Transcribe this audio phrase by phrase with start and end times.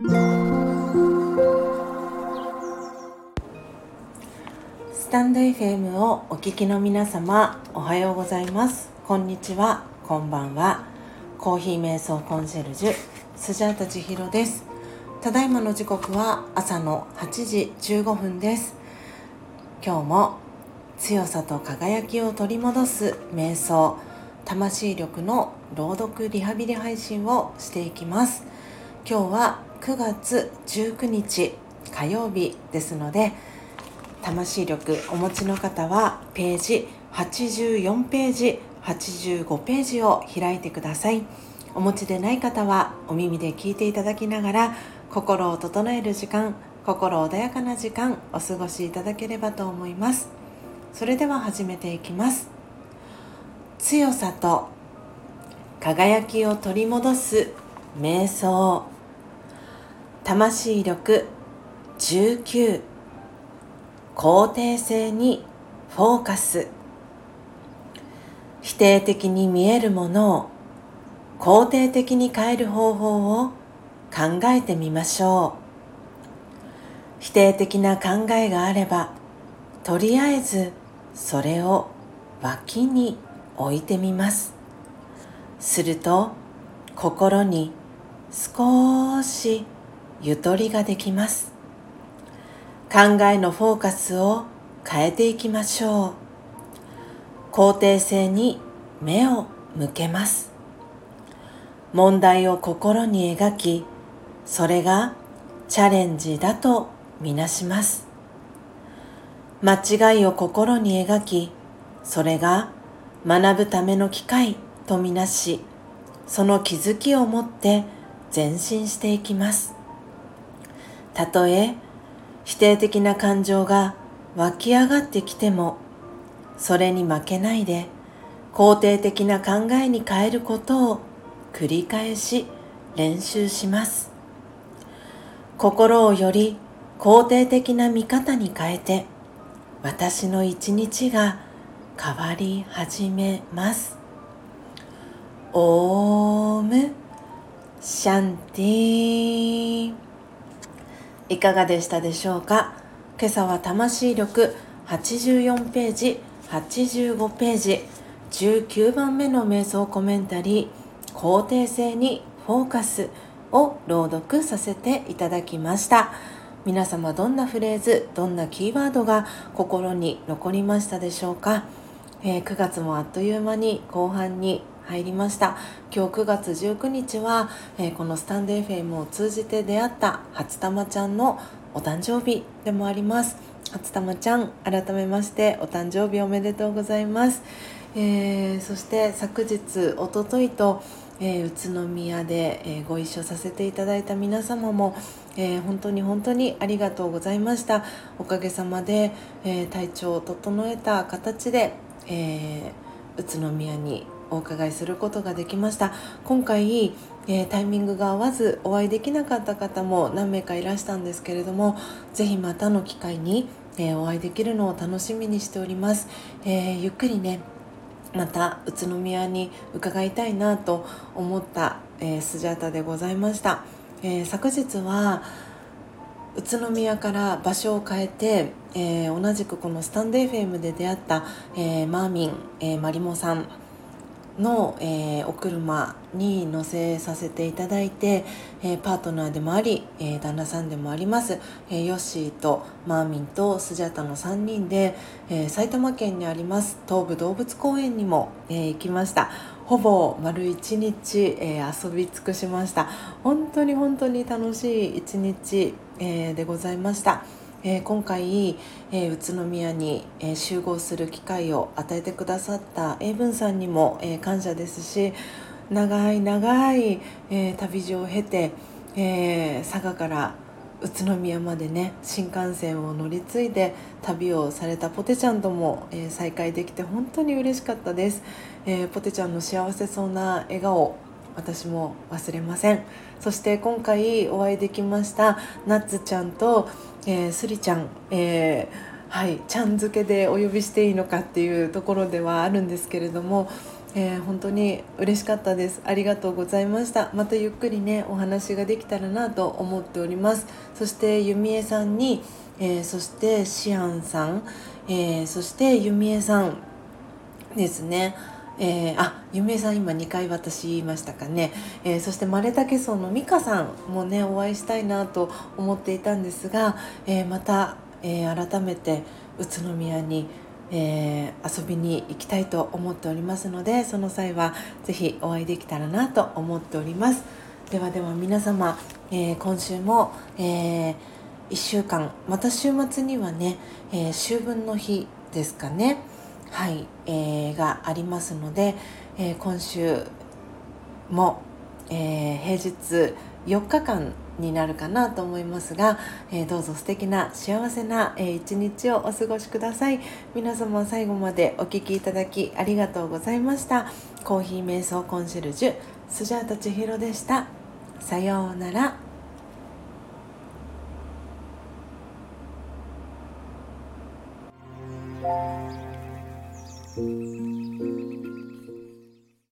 [0.00, 0.06] ス
[5.10, 8.90] タンド FM をお聞きの皆様おはようございます。
[9.08, 9.82] こんにちは。
[10.06, 10.84] こんばんは。
[11.36, 12.94] コーヒー瞑想コンシェルジュ
[13.34, 14.64] スジャータ千尋です。
[15.20, 18.76] ただいまの時刻は朝の8時15分です。
[19.84, 20.38] 今日も
[20.96, 23.98] 強さと輝きを取り戻す瞑想
[24.44, 28.44] 魂力の朗読リハビリ配信をしていきます。
[29.04, 31.54] 今日は9月19日
[31.92, 33.32] 火曜日ですので
[34.22, 41.22] 魂力お持ちの方はページ84ページ85ページを開いてください。
[41.74, 44.76] お持ちでない方はお耳で聞いていただきながら
[45.10, 50.28] 心を整える時間心穏やかな時間お過ごしいただければと思います。
[50.92, 52.48] それでは始めていきます。
[53.78, 54.68] 強さと
[55.80, 57.52] 輝きを取り戻す
[58.00, 58.97] 瞑想。
[60.28, 61.24] 魂力
[61.98, 62.82] 19
[64.14, 65.42] 肯定性に
[65.88, 66.66] フォーカス。
[68.60, 70.50] 否定的に見えるものを
[71.40, 73.46] 肯定的に変える方法を
[74.14, 75.62] 考えてみましょう。
[77.20, 79.12] 否定的な考えがあれば
[79.82, 80.72] とりあえず
[81.14, 81.88] それを
[82.42, 83.16] 脇に
[83.56, 84.52] 置いてみます。
[85.58, 86.32] すると
[86.96, 87.72] 心に
[88.30, 89.64] 少し
[90.20, 91.52] ゆとりができます。
[92.90, 94.44] 考えのフォーカスを
[94.84, 96.14] 変えていきましょ
[97.52, 97.54] う。
[97.54, 98.60] 肯定性に
[99.00, 100.50] 目を向けます。
[101.92, 103.84] 問題を心に描き
[104.44, 105.14] それが
[105.68, 106.88] チャレンジだと
[107.20, 108.08] みなします。
[109.62, 111.52] 間違いを心に描き
[112.02, 112.70] それが
[113.26, 115.60] 学ぶための機会とみなし
[116.26, 117.84] その気づきを持って
[118.34, 119.77] 前進していきます。
[121.18, 121.74] たとえ
[122.44, 123.96] 否定的な感情が
[124.36, 125.76] 湧き上がってきても
[126.56, 127.86] それに負けないで
[128.52, 131.00] 肯定的な考えに変えることを
[131.52, 132.46] 繰り返し
[132.94, 134.12] 練習します。
[135.56, 136.56] 心をより
[137.00, 139.04] 肯定的な見方に変えて
[139.82, 141.40] 私の一日が
[142.00, 143.98] 変わり始めます。
[145.52, 146.92] オーム
[147.80, 149.67] シャンティー。
[151.30, 152.72] いかがでしたでしょうか？
[153.18, 154.56] 今朝は魂力
[154.86, 157.84] 84ページ85ページ
[158.30, 163.10] 19番目の瞑想コメンタリー肯定性にフォーカス
[163.52, 166.12] を朗読させていただきました。
[166.64, 171.64] 皆様どんなフレーズどんなキーワードが心に残りましたでしょうか、
[172.22, 175.58] えー、9月もあっという間に後半に入りました。
[175.94, 181.38] 今日9月19日は、えー、このスタンド FM を通じて出会った初玉ちゃんの
[181.74, 183.36] お誕生日でもあります。
[183.70, 187.42] 初玉ちゃん改めましてお誕生日おめでとうございます、
[187.94, 190.82] えー、そして昨日おとといと
[191.20, 194.96] えー、宇都宮で、えー、ご一緒させていただいた皆様も、
[195.36, 197.84] えー、本当に本当にありがとうございました。
[198.20, 199.10] おかげさまで、
[199.44, 201.72] え体調を整えた形で、
[202.06, 202.72] え
[203.16, 205.92] 宇都宮にお伺いすることができました。
[206.24, 206.94] 今回、
[207.26, 211.76] えタイミングが合わずお会いできなかった方も何名かいらしたんですけれども
[212.14, 216.08] 是非またの機会に、えお会いできるのを楽しみにしております、
[216.44, 217.40] えゆっくりね
[218.14, 223.62] また宇都宮に伺いたいなと思った、えー、スジャータでございました、
[224.02, 225.22] え、昨日は
[226.36, 231.24] 宇都宮から場所を変えて、えー、同じくこのスタンド FM で出会った、
[231.56, 233.48] えマーミン、えマリモさん。
[234.38, 238.24] の、えー、お車に乗せさせていただいて、
[238.62, 241.38] えー、パートナーでもあり、えー、旦那さんでもあります、
[241.70, 244.94] えヨッシーとマーミンとスジャタの3人で、
[245.28, 249.30] え埼玉県にあります東武動物公園にも、え行きました。
[249.66, 252.88] ほぼ丸1日、え遊び尽くしました。
[253.22, 257.22] 本当に本当に楽しい一日、えでございました。
[257.64, 258.56] えー、今回、
[258.92, 265.12] えー、宇都宮に、えー、集合する機会を与えてくださった英文さんにも、え感謝ですし
[265.68, 267.00] 長い長い、
[267.30, 268.52] え旅路を経て、
[268.94, 270.34] え佐賀から
[270.82, 278.22] 宇都宮までね新幹線を乗り継いで旅をされたポテちゃんとも、え再会できて本当に嬉しかったです、
[278.66, 280.96] えポテちゃんの幸せそうな笑顔
[281.38, 282.82] 私も忘れません。
[283.20, 286.68] そして今回お会いできましたナッツちゃんと
[287.10, 293.50] えー、スリちゃん、えー、はい、ちゃん付けでお呼びしていいのかっていうところではあるんですけれども、
[293.94, 295.80] えー、本当に嬉しかったです。
[295.84, 297.10] ありがとうございました。
[297.14, 300.46] またゆっくりねお話ができたらなと思っております。
[300.74, 302.22] そしてゆみえさんに、
[302.58, 304.42] えー、そしてシアンさん、
[304.86, 306.58] えー、そしてゆみえさん
[307.56, 308.14] ですね。
[308.58, 311.52] えー、あゆめさん今2回私言いましたかね、
[311.84, 316.76] えー、そしてマレタケソの美香さんもねお会いしたいなと思っていたんですが、
[317.06, 319.02] えー、また、え改めて
[319.38, 320.28] 宇都宮に
[320.70, 327.24] え、遊びに行きたいと思っておりますのでその際は是非お会いできたらなと思っております。
[327.70, 328.78] ではでは皆様、
[329.10, 330.94] え、今週も、え、
[331.50, 333.56] 1週間また週末にはね、
[333.92, 335.98] え秋分の日ですかね。
[336.50, 338.74] はい、えがありますので、
[339.18, 340.02] え今週
[341.10, 341.42] も、
[341.90, 343.14] え平日
[343.46, 345.98] 4日間になるかなと思いますが、
[346.30, 350.00] えー、どうぞ素敵な幸せな、えー、一日をお過ごしください。
[350.34, 353.90] 皆様最後までお聴きいただきありがとうございました。
[354.24, 355.74] コーヒー瞑想コンシェルジュ
[356.08, 357.46] スジャータ千尋でした。
[358.00, 358.96] さようなら「